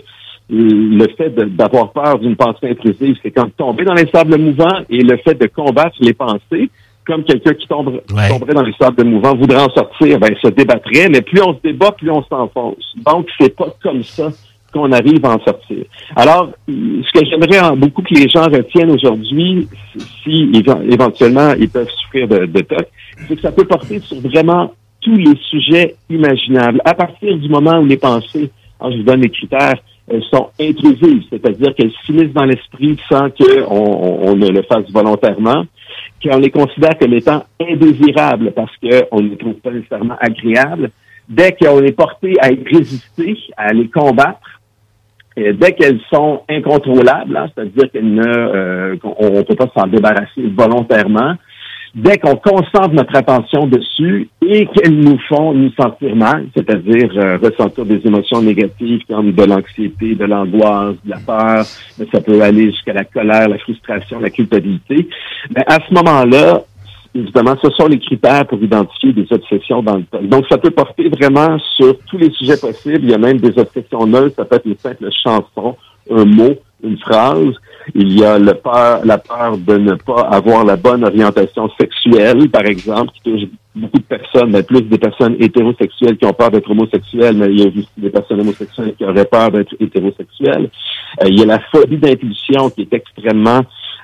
le 0.48 1.06
fait 1.16 1.30
d'avoir 1.56 1.92
peur 1.92 2.18
d'une 2.18 2.36
pensée 2.36 2.70
intrusive, 2.70 3.16
c'est 3.22 3.30
quand 3.30 3.48
tomber 3.56 3.84
dans 3.84 3.94
les 3.94 4.08
sables 4.08 4.36
mouvants 4.38 4.80
et 4.90 5.02
le 5.02 5.16
fait 5.18 5.34
de 5.34 5.46
combattre 5.46 5.96
les 6.00 6.12
pensées, 6.12 6.70
comme 7.06 7.24
quelqu'un 7.24 7.54
qui 7.54 7.66
tombe, 7.66 8.00
tomberait 8.06 8.54
dans 8.54 8.62
les 8.62 8.74
sables 8.78 9.04
mouvants 9.04 9.34
voudrait 9.34 9.62
en 9.62 9.70
sortir, 9.70 10.18
ben, 10.20 10.34
se 10.40 10.48
débattrait, 10.48 11.08
mais 11.08 11.22
plus 11.22 11.40
on 11.42 11.54
se 11.54 11.60
débat, 11.62 11.92
plus 11.92 12.10
on 12.10 12.22
s'enfonce. 12.24 12.94
Donc, 13.04 13.28
c'est 13.40 13.56
pas 13.56 13.74
comme 13.82 14.02
ça 14.02 14.30
qu'on 14.72 14.90
arrive 14.92 15.24
à 15.24 15.34
en 15.34 15.40
sortir. 15.40 15.84
Alors, 16.16 16.50
ce 16.66 17.12
que 17.12 17.26
j'aimerais 17.26 17.76
beaucoup 17.76 18.02
que 18.02 18.14
les 18.14 18.28
gens 18.28 18.44
retiennent 18.44 18.90
aujourd'hui, 18.90 19.68
si 20.22 20.50
éventuellement 20.90 21.52
ils 21.58 21.68
peuvent 21.68 21.90
souffrir 22.02 22.28
de, 22.28 22.60
TOC, 22.60 22.86
c'est 23.28 23.36
que 23.36 23.42
ça 23.42 23.52
peut 23.52 23.64
porter 23.64 24.00
sur 24.00 24.18
vraiment 24.20 24.72
tous 25.00 25.16
les 25.16 25.36
sujets 25.50 25.96
imaginables. 26.08 26.80
À 26.84 26.94
partir 26.94 27.36
du 27.36 27.48
moment 27.48 27.78
où 27.80 27.86
les 27.86 27.96
pensées, 27.96 28.50
alors 28.80 28.92
je 28.92 28.98
vous 28.98 29.04
donne 29.04 29.20
les 29.20 29.30
critères, 29.30 29.78
elles 30.08 30.22
sont 30.30 30.50
intrusives, 30.60 31.24
c'est-à-dire 31.30 31.74
qu'elles 31.74 31.92
s'immiscent 32.04 32.34
dans 32.34 32.44
l'esprit 32.44 32.98
sans 33.08 33.30
qu'on 33.30 33.70
on, 33.70 34.36
ne 34.36 34.48
le 34.48 34.62
fasse 34.62 34.90
volontairement, 34.90 35.64
qu'on 36.22 36.38
les 36.38 36.50
considère 36.50 36.98
comme 36.98 37.14
étant 37.14 37.44
indésirables 37.60 38.52
parce 38.52 38.72
qu'on 38.78 39.20
ne 39.20 39.30
les 39.30 39.36
trouve 39.36 39.54
pas 39.54 39.70
nécessairement 39.70 40.16
agréables. 40.20 40.90
Dès 41.28 41.52
qu'on 41.52 41.82
est 41.82 41.92
porté 41.92 42.34
à 42.40 42.50
y 42.50 42.62
résister, 42.64 43.38
à 43.56 43.72
les 43.72 43.88
combattre, 43.88 44.60
dès 45.36 45.72
qu'elles 45.72 46.00
sont 46.12 46.42
incontrôlables, 46.48 47.36
hein, 47.36 47.46
c'est-à-dire 47.54 47.90
qu'elles 47.90 48.14
ne, 48.14 48.22
euh, 48.26 48.96
peut 49.48 49.54
pas 49.54 49.70
s'en 49.74 49.86
débarrasser 49.86 50.42
volontairement, 50.54 51.34
dès 51.94 52.18
qu'on 52.18 52.36
concentre 52.36 52.92
notre 52.92 53.16
attention 53.16 53.66
dessus 53.66 54.28
et 54.46 54.66
qu'elles 54.66 54.98
nous 54.98 55.18
font 55.28 55.52
nous 55.52 55.72
sentir 55.78 56.16
mal, 56.16 56.46
c'est-à-dire 56.56 57.10
euh, 57.16 57.38
ressentir 57.42 57.84
des 57.84 58.00
émotions 58.06 58.40
négatives 58.40 59.02
comme 59.08 59.32
de 59.32 59.44
l'anxiété, 59.44 60.14
de 60.14 60.24
l'angoisse, 60.24 60.96
de 61.04 61.10
la 61.10 61.18
peur, 61.18 61.64
ça 61.64 62.20
peut 62.20 62.40
aller 62.42 62.70
jusqu'à 62.70 62.94
la 62.94 63.04
colère, 63.04 63.48
la 63.48 63.58
frustration, 63.58 64.20
la 64.20 64.30
culpabilité. 64.30 65.08
Mais 65.54 65.64
à 65.66 65.78
ce 65.86 65.94
moment-là, 65.94 66.62
évidemment, 67.14 67.56
ce 67.62 67.70
sont 67.70 67.86
les 67.86 67.98
critères 67.98 68.46
pour 68.46 68.62
identifier 68.62 69.12
des 69.12 69.26
obsessions 69.30 69.82
dans 69.82 69.96
le 69.96 70.04
temps. 70.04 70.22
Donc, 70.22 70.46
ça 70.48 70.58
peut 70.58 70.70
porter 70.70 71.08
vraiment 71.08 71.58
sur 71.76 71.96
tous 72.06 72.18
les 72.18 72.30
sujets 72.30 72.56
possibles. 72.56 73.00
Il 73.02 73.10
y 73.10 73.14
a 73.14 73.18
même 73.18 73.38
des 73.38 73.58
obsessions 73.58 74.06
neutres. 74.06 74.36
Ça 74.36 74.44
peut 74.44 74.56
être 74.56 74.66
une 74.66 74.78
simple 74.78 75.08
chanson, 75.24 75.76
un 76.10 76.24
mot, 76.24 76.54
une 76.82 76.98
phrase. 76.98 77.54
Il 77.94 78.18
y 78.18 78.24
a 78.24 78.38
le 78.38 78.54
peur, 78.54 79.04
la 79.04 79.18
peur 79.18 79.58
de 79.58 79.76
ne 79.76 79.94
pas 79.94 80.22
avoir 80.22 80.64
la 80.64 80.76
bonne 80.76 81.04
orientation 81.04 81.68
sexuelle, 81.80 82.48
par 82.48 82.64
exemple, 82.64 83.10
qui 83.14 83.30
touche 83.30 83.48
beaucoup 83.74 83.98
de 83.98 84.04
personnes, 84.04 84.50
mais 84.50 84.62
plus 84.62 84.82
des 84.82 84.98
personnes 84.98 85.36
hétérosexuelles 85.40 86.16
qui 86.16 86.26
ont 86.26 86.32
peur 86.32 86.50
d'être 86.50 86.70
homosexuelles, 86.70 87.36
mais 87.36 87.46
il 87.46 87.60
y 87.60 87.64
a 87.64 87.68
aussi 87.68 87.88
des 87.96 88.10
personnes 88.10 88.40
homosexuelles 88.40 88.94
qui 88.96 89.04
auraient 89.04 89.24
peur 89.24 89.50
d'être 89.50 89.74
hétérosexuelles. 89.80 90.70
Euh, 91.22 91.28
il 91.28 91.40
y 91.40 91.42
a 91.42 91.46
la 91.46 91.60
phobie 91.72 91.96
d'impulsion 91.96 92.70
qui 92.70 92.82
est 92.82 92.92
extrêmement 92.92 93.62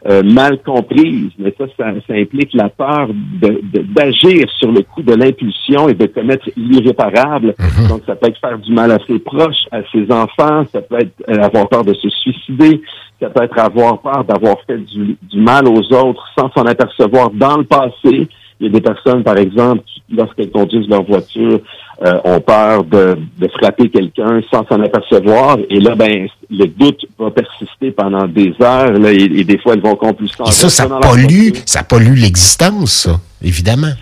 euh, 0.08 0.22
mal 0.22 0.62
comprise, 0.62 1.30
mais 1.38 1.54
ça, 1.58 1.66
ça, 1.76 2.14
implique 2.14 2.54
la 2.54 2.70
peur 2.70 3.08
d'agir 3.42 4.46
de, 4.46 4.50
sur 4.58 4.72
le 4.72 4.82
coup 4.82 5.02
de 5.02 5.14
l'impulsion 5.14 5.88
et 5.88 5.94
de 5.94 6.06
commettre 6.06 6.48
l'irréparable. 6.56 7.54
Mhm. 7.58 7.88
Donc, 7.88 8.02
ça 8.06 8.16
peut 8.16 8.28
être 8.28 8.40
faire 8.40 8.58
du 8.58 8.72
mal 8.72 8.90
à 8.90 8.98
ses 9.06 9.18
proches, 9.18 9.66
à 9.70 9.80
ses 9.92 10.10
enfants, 10.10 10.64
ça 10.72 10.80
peut 10.80 10.96
être 11.00 11.12
euh, 11.28 11.42
avoir 11.42 11.68
peur 11.68 11.84
de 11.84 11.92
se 11.92 12.08
suicider, 12.08 12.80
ça 13.20 13.28
peut 13.28 13.44
être 13.44 13.58
avoir 13.58 14.00
peur 14.00 14.24
d'avoir 14.24 14.56
fait 14.66 14.78
du, 14.78 15.16
du 15.30 15.40
mal 15.40 15.68
aux 15.68 15.92
autres 15.92 16.24
sans 16.38 16.50
s'en 16.52 16.64
apercevoir 16.64 17.30
dans 17.30 17.58
le 17.58 17.64
passé. 17.64 18.28
Il 18.60 18.66
y 18.66 18.66
a 18.66 18.72
des 18.72 18.80
personnes, 18.80 19.22
par 19.22 19.36
exemple, 19.36 19.82
qui, 19.86 20.02
lorsqu'elles 20.10 20.50
conduisent 20.50 20.88
leur 20.88 21.02
voiture, 21.02 21.60
euh, 22.04 22.20
ont 22.24 22.40
peur 22.40 22.84
de, 22.84 23.18
de 23.38 23.48
frapper 23.48 23.88
quelqu'un 23.88 24.40
sans 24.52 24.66
s'en 24.66 24.80
apercevoir. 24.82 25.58
Et 25.68 25.80
là, 25.80 25.94
ben, 25.94 26.28
le 26.50 26.66
doute 26.66 27.06
va 27.18 27.30
persister 27.30 27.90
pendant 27.90 28.26
des 28.26 28.52
heures. 28.60 28.92
Là, 28.92 29.12
et, 29.12 29.44
des 29.44 29.58
fois, 29.58 29.74
elles 29.74 29.82
vont 29.82 29.96
compulser. 29.96 30.36
ça, 30.46 30.68
ça 30.68 30.88
pollue, 30.88 31.50
ça 31.66 31.82
pollue 31.82 32.14
l'existence, 32.14 33.08
évidemment. 33.42 33.92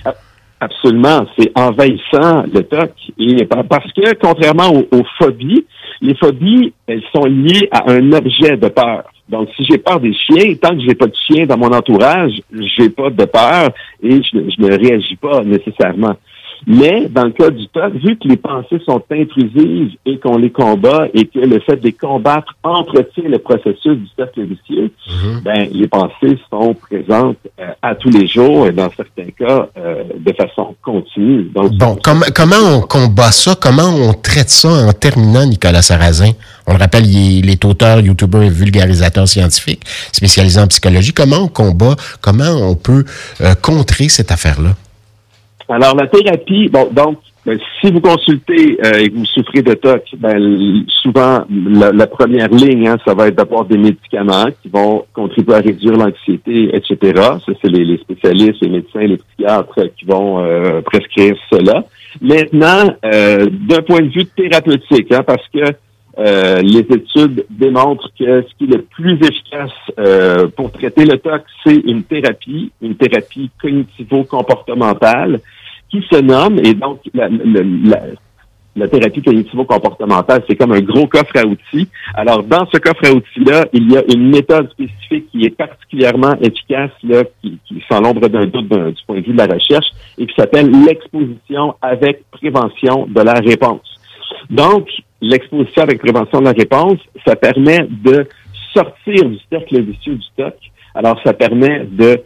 Absolument. 0.60 1.26
C'est 1.38 1.52
envahissant, 1.54 2.44
le 2.52 2.62
TOC. 2.62 2.90
Et 3.18 3.44
parce 3.44 3.92
que, 3.92 4.14
contrairement 4.14 4.70
aux 4.72 5.04
phobies, 5.18 5.64
les 6.00 6.14
phobies, 6.14 6.72
elles 6.86 7.02
sont 7.14 7.24
liées 7.24 7.68
à 7.70 7.90
un 7.90 8.12
objet 8.12 8.56
de 8.56 8.68
peur. 8.68 9.04
Donc, 9.28 9.48
si 9.56 9.64
j'ai 9.64 9.78
peur 9.78 9.98
des 9.98 10.14
chiens, 10.14 10.54
tant 10.60 10.70
que 10.70 10.82
j'ai 10.86 10.94
pas 10.94 11.06
de 11.06 11.14
chien 11.26 11.46
dans 11.46 11.58
mon 11.58 11.72
entourage, 11.72 12.32
j'ai 12.76 12.88
pas 12.90 13.10
de 13.10 13.24
peur 13.24 13.70
et 14.02 14.22
je, 14.22 14.36
ne 14.36 14.78
réagis 14.78 15.16
pas 15.16 15.42
nécessairement. 15.42 16.14
Mais 16.66 17.08
dans 17.08 17.24
le 17.24 17.32
cas 17.32 17.50
du 17.50 17.68
TOC, 17.68 17.94
vu 17.94 18.16
que 18.16 18.28
les 18.28 18.36
pensées 18.36 18.80
sont 18.84 19.02
intrusives 19.10 19.92
et 20.04 20.18
qu'on 20.18 20.36
les 20.36 20.50
combat 20.50 21.06
et 21.14 21.26
que 21.26 21.38
le 21.38 21.60
fait 21.60 21.76
de 21.76 21.84
les 21.84 21.92
combattre 21.92 22.54
entretient 22.62 23.28
le 23.28 23.38
processus 23.38 23.96
du 23.96 24.06
cercle 24.16 24.42
vicieux, 24.42 24.90
mhm. 25.08 25.40
ben, 25.44 25.68
les 25.72 25.88
pensées 25.88 26.38
sont 26.50 26.74
présentes 26.74 27.38
euh, 27.60 27.68
à 27.82 27.94
tous 27.94 28.10
les 28.10 28.26
jours 28.26 28.66
et 28.66 28.72
dans 28.72 28.90
certains 28.96 29.30
cas 29.38 29.68
euh, 29.76 30.04
de 30.18 30.32
façon 30.32 30.74
continue. 30.82 31.44
Donc, 31.54 31.72
bon, 31.72 31.96
comment 32.02 32.56
on 32.62 32.80
combat 32.80 33.30
ça? 33.30 33.54
Comment 33.60 33.88
on 33.88 34.12
traite 34.12 34.50
ça 34.50 34.68
en 34.68 34.92
terminant, 34.92 35.46
Nicolas 35.46 35.82
Sarrazin? 35.82 36.32
On 36.66 36.72
le 36.72 36.78
rappelle, 36.78 37.06
il 37.06 37.48
est, 37.48 37.64
auteur, 37.64 38.00
youtubeur 38.00 38.42
et 38.42 38.50
vulgarisateur 38.50 39.28
scientifique 39.28 39.82
spécialisé 40.12 40.60
en 40.60 40.66
psychologie. 40.66 41.12
Comment 41.12 41.38
on 41.38 41.48
combat, 41.48 41.94
comment 42.20 42.50
on 42.50 42.74
peut 42.74 43.04
euh, 43.40 43.54
contrer 43.54 44.08
cette 44.08 44.32
affaire-là? 44.32 44.70
Alors, 45.68 45.96
la 45.96 46.06
thérapie, 46.06 46.68
bon, 46.68 46.88
donc, 46.92 47.18
ben, 47.44 47.58
si 47.80 47.92
vous 47.92 48.00
consultez 48.00 48.76
euh, 48.84 48.98
et 48.98 49.08
que 49.08 49.14
vous 49.14 49.24
souffrez 49.24 49.62
de 49.62 49.74
TOC, 49.74 50.02
ben, 50.18 50.84
souvent, 51.02 51.44
la, 51.48 52.06
première 52.08 52.48
ligne, 52.48 52.88
hein, 52.88 52.96
ça 53.04 53.14
va 53.14 53.28
être 53.28 53.36
d'avoir 53.36 53.64
des 53.64 53.78
médicaments 53.78 54.46
qui 54.62 54.68
vont 54.68 55.04
contribuer 55.12 55.54
à 55.54 55.60
réduire 55.60 55.96
l'anxiété, 55.96 56.70
etc. 56.74 57.12
Ça, 57.14 57.52
c'est 57.62 57.68
les, 57.68 57.98
spécialistes, 57.98 58.62
les 58.62 58.68
médecins, 58.68 59.00
les 59.00 59.16
psychiatres 59.16 59.80
qui 59.96 60.04
vont 60.04 60.40
euh, 60.40 60.80
prescrire 60.82 61.36
cela. 61.50 61.84
Maintenant, 62.20 62.94
euh, 63.04 63.46
d'un 63.50 63.82
point 63.82 64.00
de 64.00 64.08
vue 64.08 64.26
thérapeutique, 64.26 65.12
hein, 65.12 65.22
parce 65.24 65.46
que 65.54 65.72
les 66.62 66.78
études 66.78 67.44
démontrent 67.50 68.10
que 68.18 68.40
ce 68.40 68.54
qui 68.56 68.64
est 68.64 68.74
le 68.74 68.82
plus 68.82 69.18
efficace 69.20 70.50
pour 70.56 70.72
traiter 70.72 71.04
le 71.04 71.18
TOC, 71.18 71.42
c'est 71.62 71.76
une 71.76 72.04
thérapie, 72.04 72.72
une 72.80 72.96
thérapie 72.96 73.50
cognitivo-comportementale 73.60 75.40
qui 75.90 76.04
se 76.10 76.20
nomme, 76.20 76.58
et 76.58 76.74
donc 76.74 77.00
la, 77.14 77.28
la, 78.74 78.88
thérapie 78.88 79.22
cognitivo-comportementale, 79.22 80.42
c'est 80.48 80.56
comme 80.56 80.72
un 80.72 80.80
gros 80.80 81.06
coffre 81.06 81.36
à 81.36 81.46
outils. 81.46 81.88
Alors, 82.14 82.42
dans 82.42 82.66
ce 82.66 82.78
coffre 82.78 83.06
à 83.06 83.12
outils-là, 83.12 83.66
il 83.72 83.90
y 83.90 83.96
a 83.96 84.02
une 84.12 84.28
méthode 84.30 84.70
spécifique 84.72 85.28
qui 85.30 85.44
est 85.44 85.56
particulièrement 85.56 86.34
efficace, 86.40 86.90
là, 87.02 87.22
qui, 87.40 87.58
qui 87.66 87.82
sans 87.90 88.00
l'ombre 88.00 88.28
d'un 88.28 88.46
doute 88.46 88.68
du 88.68 89.02
point 89.06 89.20
de 89.20 89.26
vue 89.26 89.32
de 89.32 89.38
la 89.38 89.46
recherche, 89.46 89.86
et 90.18 90.26
qui 90.26 90.34
s'appelle 90.34 90.70
l'exposition 90.84 91.74
avec 91.80 92.24
prévention 92.30 93.06
de 93.06 93.20
la 93.22 93.34
réponse. 93.34 93.96
Donc, 94.50 94.88
l'exposition 95.20 95.82
avec 95.82 96.00
prévention 96.00 96.40
de 96.40 96.44
la 96.44 96.52
réponse, 96.52 96.98
ça 97.26 97.36
permet 97.36 97.86
de 97.88 98.28
sortir 98.74 99.24
du 99.24 99.38
cercle 99.50 99.80
vicieux 99.82 100.16
du 100.16 100.22
stock. 100.22 100.54
Alors, 100.94 101.18
ça 101.24 101.32
permet 101.32 101.86
de 101.90 102.20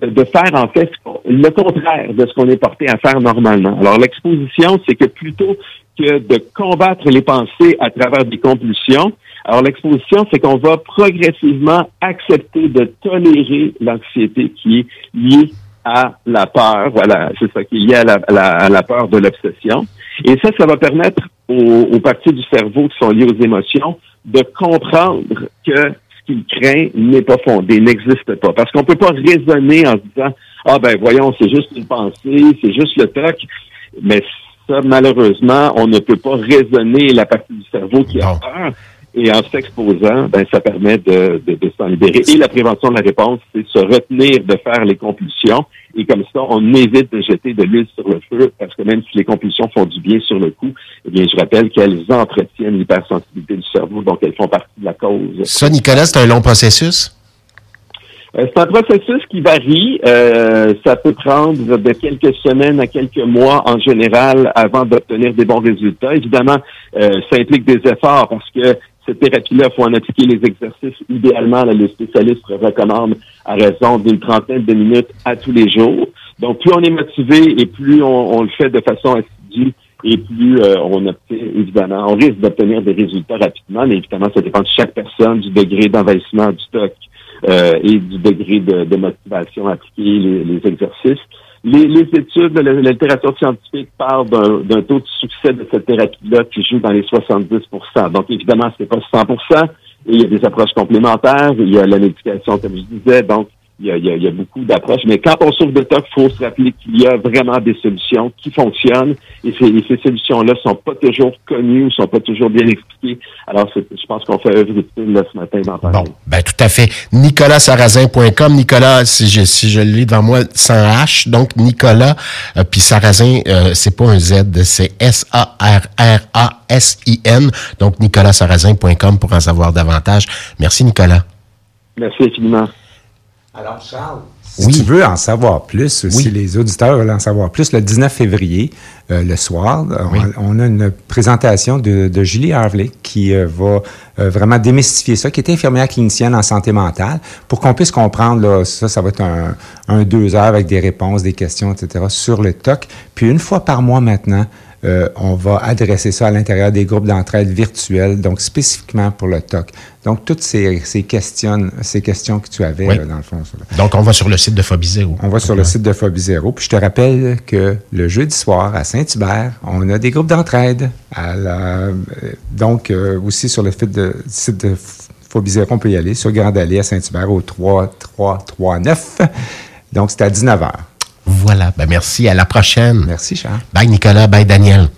de, 0.00 0.24
faire 0.24 0.54
en 0.54 0.68
fait 0.68 0.90
le 1.26 1.48
contraire 1.50 2.12
de 2.12 2.26
ce 2.26 2.34
qu'on 2.34 2.48
est 2.48 2.56
porté 2.56 2.88
à 2.88 2.96
faire 2.98 3.20
normalement. 3.20 3.78
Alors 3.80 3.98
l'exposition, 3.98 4.78
c'est 4.86 4.94
que 4.94 5.06
plutôt 5.06 5.56
que 5.98 6.18
de 6.18 6.42
combattre 6.54 7.08
les 7.08 7.22
pensées 7.22 7.76
à 7.80 7.90
travers 7.90 8.24
des 8.24 8.38
compulsions, 8.38 9.12
alors 9.44 9.62
l'exposition, 9.62 10.26
c'est 10.32 10.40
qu'on 10.40 10.58
va 10.58 10.76
progressivement 10.78 11.88
accepter 12.00 12.68
de 12.68 12.92
tolérer 13.02 13.74
l'anxiété 13.80 14.50
qui 14.50 14.80
est 14.80 14.86
liée 15.14 15.50
à 15.84 16.14
la 16.26 16.46
peur. 16.46 16.90
Voilà, 16.92 17.30
c'est 17.38 17.50
ça 17.52 17.64
qui 17.64 17.76
est 17.76 17.86
lié 17.86 17.94
à 17.94 18.68
la, 18.68 18.82
peur 18.82 19.08
de 19.08 19.18
l'obsession. 19.18 19.86
Et 20.24 20.36
ça, 20.42 20.50
ça 20.58 20.66
va 20.66 20.76
permettre 20.76 21.22
aux 21.48 22.00
parties 22.00 22.32
du 22.32 22.42
cerveau 22.52 22.88
qui 22.88 22.96
sont 23.00 23.10
liées 23.10 23.26
aux 23.26 23.42
émotions 23.42 23.96
de 24.24 24.42
comprendre 24.42 25.22
que 25.64 25.92
qu'il 26.26 26.44
craint 26.44 26.88
n'est 26.94 27.22
pas 27.22 27.36
fondé, 27.44 27.80
n'existe 27.80 28.34
pas. 28.36 28.52
Parce 28.52 28.70
qu'on 28.72 28.84
peut 28.84 28.96
pas 28.96 29.12
raisonner 29.12 29.86
en 29.86 29.92
se 29.92 30.02
disant 30.14 30.34
Ah 30.64 30.78
ben 30.78 30.96
voyons, 31.00 31.32
c'est 31.40 31.48
juste 31.48 31.70
une 31.76 31.86
pensée, 31.86 32.58
c'est 32.62 32.72
juste 32.72 32.96
le 32.96 33.06
toc. 33.06 33.36
Mais 34.02 34.22
ça, 34.68 34.80
malheureusement, 34.84 35.72
on 35.76 35.86
ne 35.86 35.98
peut 35.98 36.16
pas 36.16 36.36
raisonner 36.36 37.12
la 37.12 37.24
partie 37.24 37.52
du 37.52 37.64
cerveau 37.70 38.04
qui 38.04 38.20
a 38.20 38.34
peur. 38.34 38.72
Et 39.18 39.32
en 39.32 39.42
s'exposant, 39.50 40.28
ben, 40.28 40.44
ça 40.52 40.60
permet 40.60 40.98
de, 40.98 41.40
de, 41.46 41.54
de 41.54 41.72
s'en 41.78 41.86
libérer. 41.86 42.20
Et 42.28 42.36
la 42.36 42.48
prévention 42.48 42.90
de 42.90 42.96
la 42.96 43.00
réponse, 43.00 43.40
c'est 43.54 43.66
se 43.66 43.78
retenir 43.78 44.44
de 44.44 44.56
faire 44.62 44.84
les 44.84 44.96
compulsions. 44.96 45.64
Et 45.96 46.04
comme 46.04 46.22
ça, 46.34 46.40
on 46.50 46.74
évite 46.74 47.10
de 47.10 47.22
jeter 47.22 47.54
de 47.54 47.62
l'huile 47.62 47.86
sur 47.94 48.06
le 48.06 48.20
feu, 48.28 48.52
parce 48.58 48.74
que 48.74 48.82
même 48.82 49.00
si 49.10 49.16
les 49.16 49.24
compulsions 49.24 49.70
font 49.72 49.86
du 49.86 50.00
bien 50.00 50.20
sur 50.20 50.38
le 50.38 50.50
coup, 50.50 50.70
eh 51.06 51.10
bien, 51.10 51.24
je 51.32 51.34
rappelle 51.38 51.70
qu'elles 51.70 52.04
entretiennent 52.10 52.76
l'hypersensibilité 52.78 53.56
du 53.56 53.62
cerveau, 53.74 54.02
donc 54.02 54.18
elles 54.20 54.34
font 54.34 54.48
partie 54.48 54.68
de 54.76 54.84
la 54.84 54.92
cause. 54.92 55.42
Ça, 55.44 55.70
Nicolas, 55.70 56.04
c'est 56.04 56.18
un 56.18 56.26
long 56.26 56.42
processus? 56.42 57.16
Euh, 58.36 58.46
c'est 58.54 58.60
un 58.60 58.66
processus 58.66 59.22
qui 59.30 59.40
varie. 59.40 59.98
Euh, 60.06 60.74
ça 60.84 60.96
peut 60.96 61.14
prendre 61.14 61.78
de 61.78 61.92
quelques 61.94 62.34
semaines 62.42 62.80
à 62.80 62.86
quelques 62.86 63.24
mois 63.24 63.62
en 63.66 63.78
général 63.78 64.52
avant 64.54 64.84
d'obtenir 64.84 65.32
des 65.32 65.46
bons 65.46 65.60
résultats. 65.60 66.14
Évidemment, 66.14 66.58
euh, 66.96 67.20
ça 67.30 67.38
implique 67.40 67.64
des 67.64 67.80
efforts 67.90 68.28
parce 68.28 68.50
que 68.54 68.78
cette 69.06 69.20
thérapie-là, 69.20 69.68
il 69.70 69.74
faut 69.74 69.88
en 69.88 69.94
appliquer 69.94 70.26
les 70.26 70.44
exercices. 70.44 71.00
Idéalement, 71.08 71.62
les 71.64 71.88
spécialistes 71.88 72.44
recommandent 72.48 73.16
à 73.44 73.54
raison 73.54 73.98
d'une 73.98 74.18
trentaine 74.18 74.64
de 74.64 74.74
minutes 74.74 75.08
à 75.24 75.36
tous 75.36 75.52
les 75.52 75.70
jours. 75.70 76.08
Donc, 76.40 76.60
plus 76.60 76.72
on 76.74 76.82
est 76.82 76.90
motivé 76.90 77.60
et 77.60 77.66
plus 77.66 78.02
on, 78.02 78.42
le 78.42 78.48
fait 78.50 78.68
de 78.68 78.80
façon 78.80 79.14
assidue 79.14 79.72
et 80.04 80.18
plus 80.18 80.60
euh, 80.60 80.74
on 80.82 81.06
obtient, 81.06 81.38
évidemment, 81.38 82.06
on 82.08 82.14
risque 82.14 82.38
d'obtenir 82.38 82.82
des 82.82 82.92
résultats 82.92 83.38
rapidement, 83.38 83.86
mais 83.86 83.96
évidemment, 83.96 84.28
ça 84.34 84.42
dépend 84.42 84.60
de 84.60 84.68
chaque 84.76 84.92
personne, 84.92 85.40
du 85.40 85.50
degré 85.50 85.88
d'envahissement 85.88 86.50
du 86.50 86.62
stock 86.64 86.92
euh, 87.48 87.72
et 87.82 87.98
du 87.98 88.18
degré 88.18 88.60
de, 88.60 88.96
motivation 88.96 89.68
à 89.68 89.72
appliquer 89.72 90.02
les 90.02 90.60
exercices. 90.64 91.22
Les, 91.68 92.00
études 92.00 92.52
de 92.52 92.60
la, 92.60 92.92
littérature 92.92 93.36
scientifique 93.38 93.88
parlent 93.98 94.28
d'un 94.28 94.82
taux 94.82 95.00
de 95.00 95.06
succès 95.18 95.52
de 95.52 95.66
cette 95.72 95.84
thérapie-là 95.84 96.44
qui 96.44 96.62
joue 96.62 96.78
dans 96.78 96.92
les 96.92 97.02
70% 97.02 98.12
Donc, 98.12 98.30
évidemment, 98.30 98.72
ce 98.78 98.84
n'est 98.84 98.88
pas 98.88 98.98
100% 99.12 99.64
et 100.08 100.12
il 100.12 100.22
y 100.22 100.24
a 100.24 100.28
des 100.28 100.44
approches 100.44 100.72
complémentaires, 100.76 101.52
il 101.58 101.74
y 101.74 101.78
a 101.78 101.84
la 101.84 101.98
médication, 101.98 102.56
comme 102.58 102.76
je 102.76 102.82
disais. 102.82 103.22
Donc, 103.24 103.48
il 103.78 103.86
y 103.86 103.90
a, 103.90 103.96
il 103.98 104.22
y 104.22 104.26
a, 104.26 104.30
beaucoup 104.30 104.64
d'approches. 104.64 105.02
Mais 105.06 105.18
quand 105.18 105.36
on 105.42 105.52
souffre 105.52 105.72
de 105.72 105.82
TOC, 105.82 106.06
il 106.08 106.14
faut 106.14 106.30
se 106.30 106.42
rappeler 106.42 106.72
qu'il 106.72 106.98
y 106.98 107.06
a 107.06 107.18
vraiment 107.18 107.58
des 107.58 107.74
solutions 107.74 108.32
qui 108.38 108.50
fonctionnent 108.50 109.14
et 109.44 109.52
ces, 109.52 109.84
ces 109.86 109.98
solutions-là 110.02 110.54
sont 110.62 110.76
pas 110.76 110.94
toujours 110.94 111.32
connues, 111.46 111.90
sont 111.92 112.06
pas 112.06 112.20
toujours 112.20 112.48
bien 112.48 112.66
expliquées. 112.66 113.18
Alors, 113.46 113.70
je 113.76 114.06
pense 114.06 114.24
qu'on 114.24 114.38
fait 114.38 114.56
œuvre 114.56 114.70
utile 114.70 115.12
là, 115.12 115.24
ce 115.30 115.36
matin 115.38 115.60
d'en 115.60 115.76
parler. 115.76 115.98
Bon, 115.98 116.04
ben 116.26 116.42
tout 116.42 116.54
à 116.58 116.70
fait. 116.70 116.88
NicolasSarrazin.com. 117.12 118.54
Nicolas, 118.54 119.04
si 119.04 119.26
je, 119.28 119.44
si 119.44 119.68
je 119.68 119.80
le 119.80 119.90
lis 119.90 120.06
devant 120.06 120.22
moi, 120.22 120.38
sans 120.54 120.82
H, 121.04 121.28
donc 121.28 121.54
Nicolas, 121.56 122.16
euh, 122.56 122.64
puis 122.64 122.80
Sarrazin, 122.80 123.40
euh, 123.46 123.74
c'est 123.74 123.94
pas 123.94 124.06
un 124.06 124.18
Z, 124.18 124.62
c'est 124.62 124.92
S-A-R-R-A-S-I-N. 124.98 125.50
Donc, 127.78 128.00
NicolasSarrazin.com 128.00 129.18
pour 129.18 129.34
en 129.34 129.40
savoir 129.40 129.74
davantage. 129.74 130.24
Merci, 130.58 130.82
Nicolas. 130.82 131.24
Merci 131.98 132.22
infiniment. 132.24 132.68
Alors, 133.58 133.80
Charles, 133.80 134.20
si 134.58 134.68
tu 134.68 134.82
veux 134.82 135.04
en 135.04 135.16
savoir 135.16 135.62
plus, 135.62 136.08
si 136.08 136.30
les 136.30 136.56
auditeurs 136.56 136.96
veulent 136.96 137.10
en 137.10 137.18
savoir 137.18 137.50
plus, 137.50 137.72
le 137.72 137.80
19 137.80 138.12
février, 138.12 138.70
euh, 139.10 139.22
le 139.22 139.36
soir, 139.36 139.86
on, 140.38 140.58
a 140.58 140.66
une 140.66 140.90
présentation 141.08 141.78
de, 141.78 142.24
Julie 142.24 142.52
Harvey 142.52 142.90
qui 143.02 143.34
euh, 143.34 143.46
va 143.46 143.82
euh, 144.18 144.30
vraiment 144.30 144.58
démystifier 144.58 145.16
ça, 145.16 145.30
qui 145.30 145.40
est 145.40 145.50
infirmière 145.50 145.88
clinicienne 145.88 146.34
en 146.34 146.42
santé 146.42 146.72
mentale, 146.72 147.20
pour 147.48 147.60
qu'on 147.60 147.74
puisse 147.74 147.90
comprendre, 147.90 148.40
là, 148.40 148.64
ça, 148.64 148.88
ça 148.88 149.02
va 149.02 149.10
être 149.10 149.20
un, 149.20 149.54
un, 149.88 150.04
deux 150.04 150.34
heures 150.34 150.44
avec 150.44 150.66
des 150.66 150.80
réponses, 150.80 151.22
des 151.22 151.34
questions, 151.34 151.72
etc., 151.72 152.06
sur 152.08 152.42
le 152.42 152.54
TOC. 152.54 152.88
Puis 153.14 153.28
une 153.28 153.38
fois 153.38 153.64
par 153.64 153.82
mois 153.82 154.00
maintenant, 154.00 154.46
euh, 154.86 155.08
on 155.16 155.34
va 155.34 155.58
adresser 155.58 156.12
ça 156.12 156.28
à 156.28 156.30
l'intérieur 156.30 156.70
des 156.70 156.84
groupes 156.84 157.06
d'entraide 157.06 157.48
virtuels, 157.48 158.20
donc 158.20 158.40
spécifiquement 158.40 159.10
pour 159.10 159.26
le 159.26 159.40
TOC. 159.40 159.70
Donc, 160.04 160.24
toutes 160.24 160.42
ces, 160.42 160.80
questions, 161.08 161.70
ces 161.82 162.00
questions 162.00 162.38
que 162.38 162.48
tu 162.48 162.62
avais, 162.62 162.86
dans 162.86 163.16
le 163.16 163.22
fond. 163.22 163.42
Donc, 163.76 163.96
on 163.96 164.02
va 164.02 164.12
sur 164.12 164.28
le 164.28 164.36
site 164.36 164.54
de 164.54 164.62
Phobie 164.62 164.86
Zéro. 164.86 165.16
On 165.20 165.28
va 165.28 165.40
sur 165.40 165.56
le 165.56 165.64
site 165.64 165.82
de 165.82 165.92
Phobie 165.92 166.20
Zéro. 166.20 166.52
Puis, 166.52 166.66
je 166.66 166.70
te 166.70 166.76
rappelle 166.76 167.38
que 167.44 167.76
le 167.92 168.06
jeudi 168.06 168.36
soir, 168.36 168.76
à 168.76 168.84
Saint-Hubert, 168.84 169.54
on 169.64 169.88
a 169.88 169.98
des 169.98 170.12
groupes 170.12 170.28
d'entraide. 170.28 170.90
Euh, 171.18 171.92
donc, 172.52 172.92
euh, 172.92 173.20
aussi 173.20 173.48
sur 173.48 173.64
le 173.64 173.72
site 173.72 173.90
de, 173.90 174.14
site 174.28 174.64
de 174.64 174.76
Phobie 175.28 175.50
Zéro, 175.50 175.66
on 175.70 175.78
peut 175.78 175.90
y 175.90 175.96
aller, 175.96 176.14
sur 176.14 176.30
Grande 176.30 176.56
Allée 176.56 176.78
à 176.78 176.84
Saint-Hubert, 176.84 177.28
au 177.28 177.40
3339. 177.40 179.18
Donc, 179.92 180.12
c'est 180.12 180.22
à 180.22 180.30
19h. 180.30 180.70
Voilà. 181.26 181.72
Ben, 181.76 181.86
merci. 181.86 182.28
À 182.28 182.34
la 182.34 182.46
prochaine. 182.46 183.04
Merci, 183.06 183.36
Charles. 183.36 183.60
Bye, 183.72 183.88
Nicolas. 183.88 184.26
Bye, 184.26 184.46
Daniel. 184.46 184.88